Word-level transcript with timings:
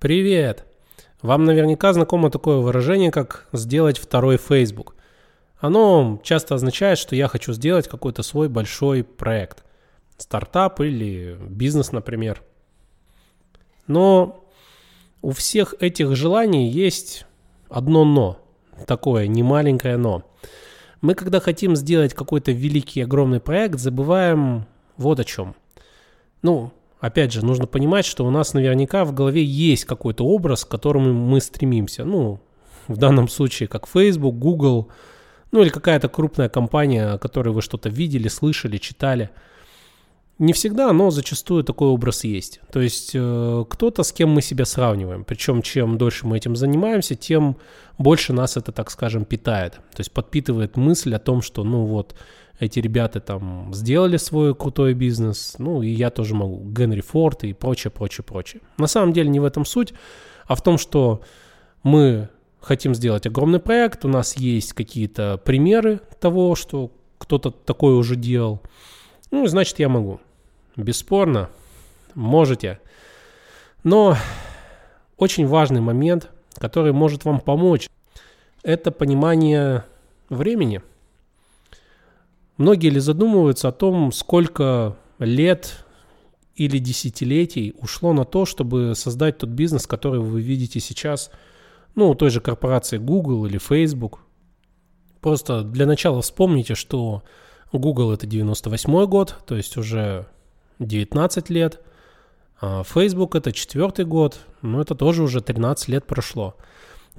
Привет! 0.00 0.64
Вам 1.22 1.44
наверняка 1.44 1.92
знакомо 1.92 2.30
такое 2.30 2.58
выражение, 2.58 3.10
как 3.10 3.48
«сделать 3.52 3.98
второй 3.98 4.36
Facebook». 4.36 4.94
Оно 5.58 6.20
часто 6.22 6.54
означает, 6.54 6.98
что 6.98 7.16
я 7.16 7.26
хочу 7.26 7.52
сделать 7.52 7.88
какой-то 7.88 8.22
свой 8.22 8.48
большой 8.48 9.02
проект. 9.02 9.64
Стартап 10.16 10.78
или 10.78 11.36
бизнес, 11.40 11.90
например. 11.90 12.44
Но 13.88 14.44
у 15.20 15.32
всех 15.32 15.74
этих 15.80 16.14
желаний 16.14 16.68
есть 16.68 17.26
одно 17.68 18.04
«но». 18.04 18.38
Такое 18.86 19.26
немаленькое 19.26 19.96
«но». 19.96 20.22
Мы, 21.00 21.16
когда 21.16 21.40
хотим 21.40 21.74
сделать 21.74 22.14
какой-то 22.14 22.52
великий, 22.52 23.00
огромный 23.00 23.40
проект, 23.40 23.80
забываем 23.80 24.64
вот 24.96 25.18
о 25.18 25.24
чем. 25.24 25.56
Ну, 26.42 26.70
опять 27.00 27.32
же, 27.32 27.44
нужно 27.44 27.66
понимать, 27.66 28.04
что 28.04 28.26
у 28.26 28.30
нас 28.30 28.54
наверняка 28.54 29.04
в 29.04 29.12
голове 29.12 29.42
есть 29.42 29.84
какой-то 29.84 30.24
образ, 30.24 30.64
к 30.64 30.68
которому 30.68 31.12
мы 31.12 31.40
стремимся. 31.40 32.04
Ну, 32.04 32.40
в 32.86 32.96
данном 32.96 33.28
случае, 33.28 33.68
как 33.68 33.86
Facebook, 33.86 34.36
Google, 34.36 34.88
ну 35.52 35.62
или 35.62 35.68
какая-то 35.68 36.08
крупная 36.08 36.48
компания, 36.48 37.12
о 37.12 37.18
которой 37.18 37.50
вы 37.50 37.62
что-то 37.62 37.88
видели, 37.88 38.28
слышали, 38.28 38.78
читали. 38.78 39.30
Не 40.38 40.52
всегда, 40.52 40.92
но 40.92 41.10
зачастую 41.10 41.64
такой 41.64 41.88
образ 41.88 42.22
есть. 42.22 42.60
То 42.70 42.80
есть 42.80 43.10
э, 43.14 43.64
кто-то, 43.68 44.04
с 44.04 44.12
кем 44.12 44.30
мы 44.30 44.40
себя 44.40 44.64
сравниваем. 44.64 45.24
Причем 45.24 45.62
чем 45.62 45.98
дольше 45.98 46.28
мы 46.28 46.36
этим 46.36 46.54
занимаемся, 46.54 47.16
тем 47.16 47.56
больше 47.98 48.32
нас 48.32 48.56
это, 48.56 48.70
так 48.70 48.90
скажем, 48.90 49.24
питает. 49.24 49.72
То 49.72 49.98
есть 49.98 50.12
подпитывает 50.12 50.76
мысль 50.76 51.12
о 51.14 51.18
том, 51.18 51.42
что, 51.42 51.64
ну 51.64 51.86
вот, 51.86 52.14
эти 52.60 52.78
ребята 52.78 53.20
там 53.20 53.72
сделали 53.72 54.16
свой 54.16 54.54
крутой 54.54 54.94
бизнес, 54.94 55.56
ну 55.58 55.82
и 55.82 55.88
я 55.88 56.10
тоже 56.10 56.34
могу, 56.34 56.62
Генри 56.70 57.00
Форд 57.00 57.44
и 57.44 57.52
прочее, 57.52 57.90
прочее, 57.90 58.24
прочее. 58.24 58.62
На 58.78 58.86
самом 58.86 59.12
деле 59.12 59.28
не 59.28 59.40
в 59.40 59.44
этом 59.44 59.64
суть, 59.64 59.92
а 60.46 60.54
в 60.54 60.62
том, 60.62 60.78
что 60.78 61.22
мы 61.82 62.28
хотим 62.60 62.94
сделать 62.94 63.26
огромный 63.26 63.60
проект, 63.60 64.04
у 64.04 64.08
нас 64.08 64.36
есть 64.36 64.72
какие-то 64.72 65.40
примеры 65.44 66.00
того, 66.20 66.54
что 66.56 66.90
кто-то 67.18 67.50
такое 67.50 67.94
уже 67.94 68.16
делал, 68.16 68.60
ну, 69.30 69.46
значит, 69.46 69.78
я 69.78 69.88
могу. 69.88 70.20
Бесспорно, 70.78 71.50
можете. 72.14 72.80
Но 73.84 74.16
очень 75.18 75.46
важный 75.46 75.82
момент, 75.82 76.30
который 76.54 76.94
может 76.94 77.26
вам 77.26 77.40
помочь, 77.40 77.90
это 78.62 78.90
понимание 78.90 79.84
времени– 80.30 80.80
Многие 82.58 82.90
ли 82.90 82.98
задумываются 82.98 83.68
о 83.68 83.72
том, 83.72 84.10
сколько 84.10 84.96
лет 85.20 85.84
или 86.56 86.78
десятилетий 86.78 87.72
ушло 87.78 88.12
на 88.12 88.24
то, 88.24 88.44
чтобы 88.46 88.94
создать 88.96 89.38
тот 89.38 89.50
бизнес, 89.50 89.86
который 89.86 90.20
вы 90.20 90.42
видите 90.42 90.80
сейчас, 90.80 91.30
ну, 91.94 92.10
у 92.10 92.16
той 92.16 92.30
же 92.30 92.40
корпорации 92.40 92.98
Google 92.98 93.46
или 93.46 93.58
Facebook. 93.58 94.18
Просто 95.20 95.62
для 95.62 95.86
начала 95.86 96.20
вспомните, 96.20 96.74
что 96.74 97.22
Google 97.72 98.10
это 98.10 98.26
98 98.26 99.06
год, 99.06 99.36
то 99.46 99.54
есть 99.54 99.76
уже 99.76 100.26
19 100.78 101.50
лет, 101.50 101.80
а 102.60 102.82
Facebook 102.82 103.34
это 103.34 103.52
четвертый 103.52 104.04
год, 104.04 104.40
но 104.62 104.80
это 104.80 104.94
тоже 104.94 105.22
уже 105.22 105.40
13 105.40 105.88
лет 105.88 106.06
прошло. 106.06 106.56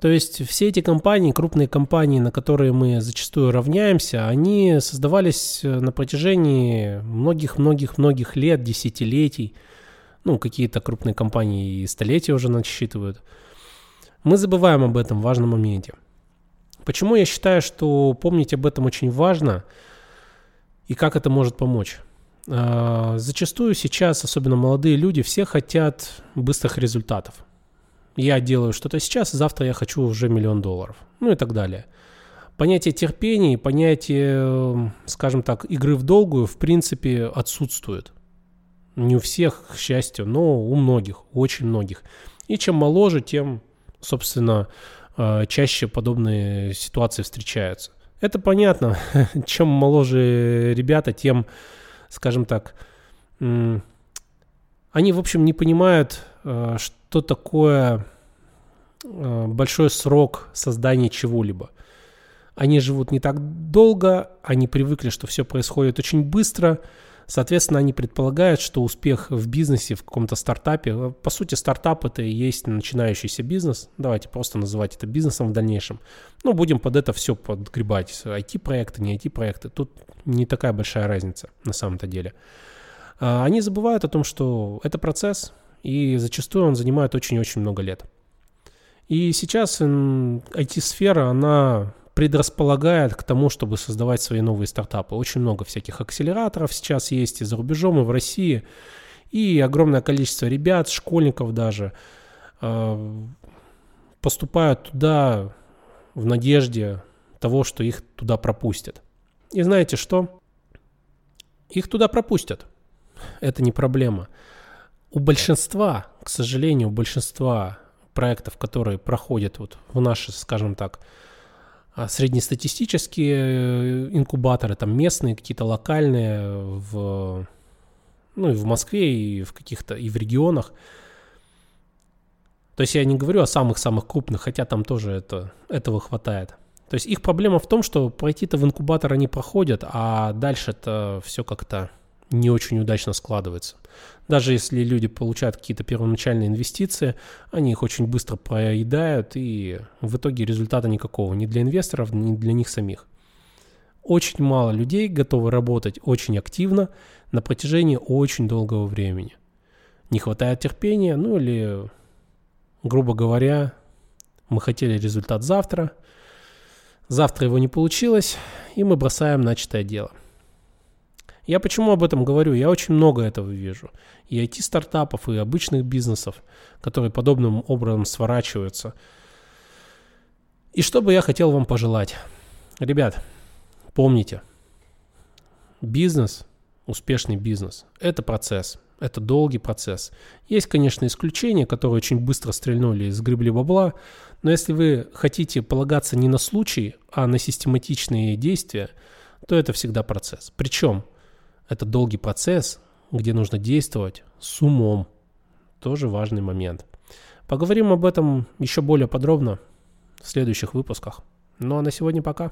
То 0.02 0.08
есть 0.08 0.48
все 0.48 0.70
эти 0.70 0.82
компании, 0.82 1.32
крупные 1.32 1.68
компании, 1.68 2.20
на 2.20 2.32
которые 2.32 2.72
мы 2.72 3.02
зачастую 3.02 3.52
равняемся, 3.52 4.28
они 4.28 4.80
создавались 4.80 5.60
э, 5.64 5.80
на 5.80 5.92
протяжении 5.92 7.00
многих-многих-многих 7.02 8.38
лет, 8.38 8.64
десятилетий. 8.64 9.56
Ну, 10.24 10.40
какие-то 10.40 10.80
крупные 10.80 11.14
компании 11.14 11.82
и 11.82 11.88
столетия 11.88 12.34
уже 12.34 12.50
насчитывают. 12.50 13.22
Мы 14.24 14.38
забываем 14.38 14.84
об 14.84 14.96
этом 14.96 15.22
важном 15.22 15.50
моменте. 15.50 15.94
Почему 16.86 17.16
я 17.16 17.26
считаю, 17.26 17.62
что 17.62 18.14
помнить 18.14 18.54
об 18.54 18.66
этом 18.66 18.86
очень 18.86 19.12
важно 19.12 19.66
и 20.88 20.94
как 20.94 21.16
это 21.16 21.30
может 21.30 21.58
помочь? 21.58 22.00
А, 22.50 23.18
зачастую 23.18 23.74
сейчас, 23.74 24.24
особенно 24.24 24.56
молодые 24.56 24.96
люди, 24.96 25.22
все 25.22 25.46
хотят 25.46 26.24
быстрых 26.36 26.78
результатов– 26.78 27.36
я 28.22 28.42
делаю 28.42 28.74
что-то 28.74 29.00
сейчас, 29.00 29.32
завтра 29.32 29.66
я 29.66 29.74
хочу 29.74 30.02
уже 30.02 30.28
миллион 30.28 30.62
долларов, 30.62 30.98
ну 31.22 31.32
и 31.32 31.36
так 31.36 31.54
далее. 31.54 31.86
Понятие 32.58 32.94
терпения, 32.94 33.58
понятие, 33.58 34.94
скажем 35.06 35.42
так, 35.42 35.64
игры 35.66 35.96
в 35.96 36.04
долгую, 36.04 36.46
в 36.46 36.58
принципе, 36.58 37.28
отсутствует. 37.28 38.12
Не 38.98 39.16
у 39.16 39.20
всех, 39.20 39.64
к 39.72 39.78
счастью, 39.78 40.26
но 40.26 40.62
у 40.62 40.76
многих, 40.76 41.24
у 41.34 41.40
очень 41.40 41.68
многих. 41.68 42.04
И 42.50 42.58
чем 42.58 42.76
моложе, 42.76 43.22
тем, 43.22 43.62
собственно, 44.02 44.68
э, 45.16 45.46
чаще 45.48 45.88
подобные 45.88 46.74
ситуации 46.74 47.22
встречаются. 47.22 47.92
Это 48.20 48.40
понятно. 48.40 48.98
Чем 49.46 49.70
моложе 49.70 50.74
ребята, 50.76 51.14
тем, 51.14 51.46
скажем 52.10 52.46
так, 52.46 52.76
они, 53.40 55.12
в 55.14 55.20
общем, 55.20 55.46
не 55.46 55.54
понимают, 55.54 56.26
э, 56.44 56.78
что 56.78 57.22
такое 57.22 58.06
э, 59.04 59.46
большой 59.48 59.90
срок 59.90 60.50
создания 60.54 61.10
чего-либо. 61.10 61.70
Они 62.56 62.80
живут 62.80 63.12
не 63.12 63.20
так 63.20 63.38
долго, 63.72 64.32
они 64.44 64.68
привыкли, 64.68 65.10
что 65.10 65.28
все 65.28 65.46
происходит 65.46 66.00
очень 66.00 66.24
быстро, 66.24 66.80
соответственно, 67.30 67.80
они 67.80 67.94
предполагают, 67.94 68.60
что 68.60 68.82
успех 68.82 69.30
в 69.30 69.48
бизнесе, 69.48 69.96
в 69.96 70.04
каком-то 70.04 70.36
стартапе, 70.36 70.92
э, 70.92 71.14
по 71.22 71.30
сути, 71.30 71.56
стартап 71.56 72.04
это 72.04 72.24
и 72.24 72.30
есть 72.30 72.68
начинающийся 72.68 73.44
бизнес, 73.44 73.90
давайте 73.98 74.28
просто 74.28 74.58
называть 74.58 74.96
это 74.96 75.06
бизнесом 75.06 75.50
в 75.50 75.54
дальнейшем, 75.54 76.00
ну, 76.44 76.54
будем 76.54 76.80
под 76.80 76.96
это 76.96 77.14
все 77.14 77.36
подгребать, 77.36 78.10
IT-проекты, 78.26 79.02
не 79.04 79.16
IT-проекты, 79.16 79.70
тут 79.70 79.92
не 80.26 80.46
такая 80.46 80.74
большая 80.74 81.08
разница 81.08 81.50
на 81.64 81.74
самом-то 81.74 82.08
деле. 82.08 82.34
А, 83.20 83.46
они 83.46 83.62
забывают 83.62 84.04
о 84.04 84.10
том, 84.10 84.24
что 84.24 84.82
это 84.84 84.98
процесс, 84.98 85.54
и 85.84 86.18
зачастую 86.18 86.66
он 86.66 86.76
занимает 86.76 87.16
очень-очень 87.16 87.62
много 87.62 87.84
лет. 87.84 88.06
И 89.08 89.32
сейчас 89.34 89.82
IT-сфера, 89.82 91.30
она 91.30 91.94
предрасполагает 92.20 93.16
к 93.16 93.24
тому, 93.24 93.50
чтобы 93.50 93.78
создавать 93.78 94.22
свои 94.22 94.42
новые 94.42 94.68
стартапы. 94.68 95.16
Очень 95.16 95.40
много 95.40 95.64
всяких 95.64 96.02
акселераторов 96.02 96.74
сейчас 96.74 97.12
есть 97.12 97.40
и 97.40 97.46
за 97.46 97.56
рубежом, 97.56 97.98
и 97.98 98.04
в 98.04 98.12
России. 98.12 98.64
И 99.32 99.58
огромное 99.62 100.02
количество 100.02 100.48
ребят, 100.48 100.90
школьников 100.90 101.54
даже, 101.54 101.94
а, 102.60 103.00
поступают 104.20 104.90
туда 104.92 105.54
в 106.14 106.26
надежде 106.26 107.02
того, 107.40 107.64
что 107.64 107.86
их 107.86 108.02
туда 108.18 108.36
пропустят. 108.36 109.02
И 109.54 109.62
знаете 109.62 109.96
что? 109.96 110.42
Их 111.70 111.88
туда 111.88 112.10
пропустят 112.10 112.66
это 113.40 113.64
не 113.64 113.72
проблема. 113.72 114.28
У 115.10 115.20
большинства, 115.20 116.08
к 116.22 116.28
сожалению, 116.28 116.90
у 116.90 116.92
большинства 116.92 117.80
проектов, 118.14 118.58
которые 118.58 118.98
проходят 118.98 119.58
вот 119.58 119.78
в 119.94 120.02
наши, 120.02 120.34
скажем 120.34 120.76
так, 120.76 121.00
среднестатистические 122.08 123.36
э, 123.36 124.10
инкубаторы, 124.12 124.76
там 124.76 124.96
местные, 124.96 125.36
какие-то 125.36 125.66
локальные, 125.66 126.58
в, 126.58 127.48
ну 128.36 128.50
и 128.50 128.54
в 128.54 128.66
Москве, 128.66 129.14
и 129.14 129.44
в 129.44 129.54
каких-то, 129.54 129.96
и 129.96 130.10
в 130.10 130.16
регионах. 130.16 130.74
То 132.76 132.82
есть 132.82 132.96
я 132.96 133.04
не 133.04 133.16
говорю 133.16 133.42
о 133.42 133.48
самых-самых 133.48 134.08
крупных, 134.08 134.42
хотя 134.42 134.66
там 134.66 134.86
тоже 134.86 135.12
это, 135.12 135.52
этого 135.68 136.00
хватает. 136.00 136.56
То 136.90 136.96
есть 136.96 137.06
их 137.06 137.22
проблема 137.22 137.60
в 137.60 137.68
том, 137.68 137.84
что 137.84 138.10
пройти-то 138.10 138.58
в 138.58 138.64
инкубатор 138.64 139.14
они 139.14 139.28
проходят, 139.28 139.84
а 139.84 140.34
дальше 140.34 140.72
это 140.72 141.22
все 141.24 141.44
как-то 141.44 141.90
не 142.32 142.50
очень 142.50 142.80
удачно 142.80 143.14
складывается. 143.14 143.76
Даже 144.28 144.54
если 144.54 144.84
люди 144.84 145.08
получают 145.08 145.58
какие-то 145.58 145.84
первоначальные 145.84 146.48
инвестиции, 146.48 147.16
они 147.52 147.72
их 147.72 147.82
очень 147.82 148.06
быстро 148.06 148.36
проедают, 148.36 149.32
и 149.36 149.80
в 150.02 150.18
итоге 150.18 150.46
результата 150.46 150.88
никакого 150.88 151.34
ни 151.34 151.46
для 151.46 151.64
инвесторов, 151.64 152.14
ни 152.14 152.36
для 152.36 152.54
них 152.54 152.70
самих. 152.70 153.08
Очень 154.04 154.44
мало 154.44 154.72
людей 154.72 155.08
готовы 155.08 155.52
работать 155.52 156.00
очень 156.04 156.38
активно 156.38 156.90
на 157.32 157.42
протяжении 157.42 158.00
очень 158.00 158.48
долгого 158.48 158.86
времени. 158.86 159.36
Не 160.10 160.20
хватает 160.20 160.60
терпения, 160.60 161.16
ну 161.16 161.38
или, 161.38 161.90
грубо 162.84 163.14
говоря, 163.14 163.74
мы 164.48 164.62
хотели 164.62 164.98
результат 164.98 165.44
завтра, 165.44 165.92
завтра 167.08 167.48
его 167.48 167.60
не 167.60 167.68
получилось, 167.68 168.38
и 168.76 168.84
мы 168.84 168.96
бросаем 168.96 169.42
начатое 169.42 169.84
дело– 169.84 170.12
я 171.50 171.60
почему 171.60 171.92
об 171.92 172.04
этом 172.04 172.26
говорю? 172.26 172.54
Я 172.54 172.70
очень 172.70 172.94
много 172.94 173.24
этого 173.24 173.50
вижу. 173.50 173.90
И 174.28 174.40
IT-стартапов, 174.40 175.30
и 175.30 175.38
обычных 175.38 175.84
бизнесов, 175.84 176.44
которые 176.80 177.10
подобным 177.10 177.64
образом 177.68 178.06
сворачиваются. 178.06 178.94
И 180.74 180.84
что 180.84 181.02
бы 181.02 181.12
я 181.12 181.22
хотел 181.22 181.50
вам 181.50 181.66
пожелать? 181.66 182.16
Ребят, 182.78 183.20
помните, 183.96 184.44
бизнес, 185.82 186.46
успешный 186.86 187.36
бизнес– 187.36 187.86
это 188.00 188.22
процесс. 188.22 188.78
Это 189.00 189.20
долгий 189.20 189.58
процесс. 189.58 190.12
Есть, 190.50 190.68
конечно, 190.68 191.08
исключения, 191.08 191.66
которые 191.66 191.98
очень 191.98 192.20
быстро 192.20 192.52
стрельнули 192.52 193.06
и 193.06 193.12
сгребли 193.12 193.50
бабла, 193.50 193.96
но 194.44 194.52
если 194.52 194.74
вы 194.74 195.08
хотите 195.14 195.64
полагаться 195.64 196.16
не 196.16 196.28
на 196.28 196.38
случай, 196.38 196.96
а 197.12 197.26
на 197.26 197.40
систематичные 197.40 198.36
действия, 198.36 198.92
то 199.48 199.56
это 199.56 199.74
всегда 199.74 200.04
процесс. 200.04 200.54
Причем 200.56 201.06
это 201.70 201.86
долгий 201.86 202.18
процесс, 202.18 202.82
где 203.12 203.34
нужно 203.34 203.58
действовать 203.58 204.24
с 204.40 204.62
умом. 204.62 205.08
Тоже 205.80 206.10
важный 206.10 206.42
момент. 206.42 206.86
Поговорим 207.48 207.92
об 207.92 208.06
этом 208.06 208.48
еще 208.58 208.82
более 208.82 209.08
подробно 209.08 209.60
в 210.22 210.28
следующих 210.28 210.74
выпусках. 210.74 211.22
Ну 211.60 211.78
а 211.78 211.82
на 211.82 211.92
сегодня 211.92 212.22
пока. 212.22 212.52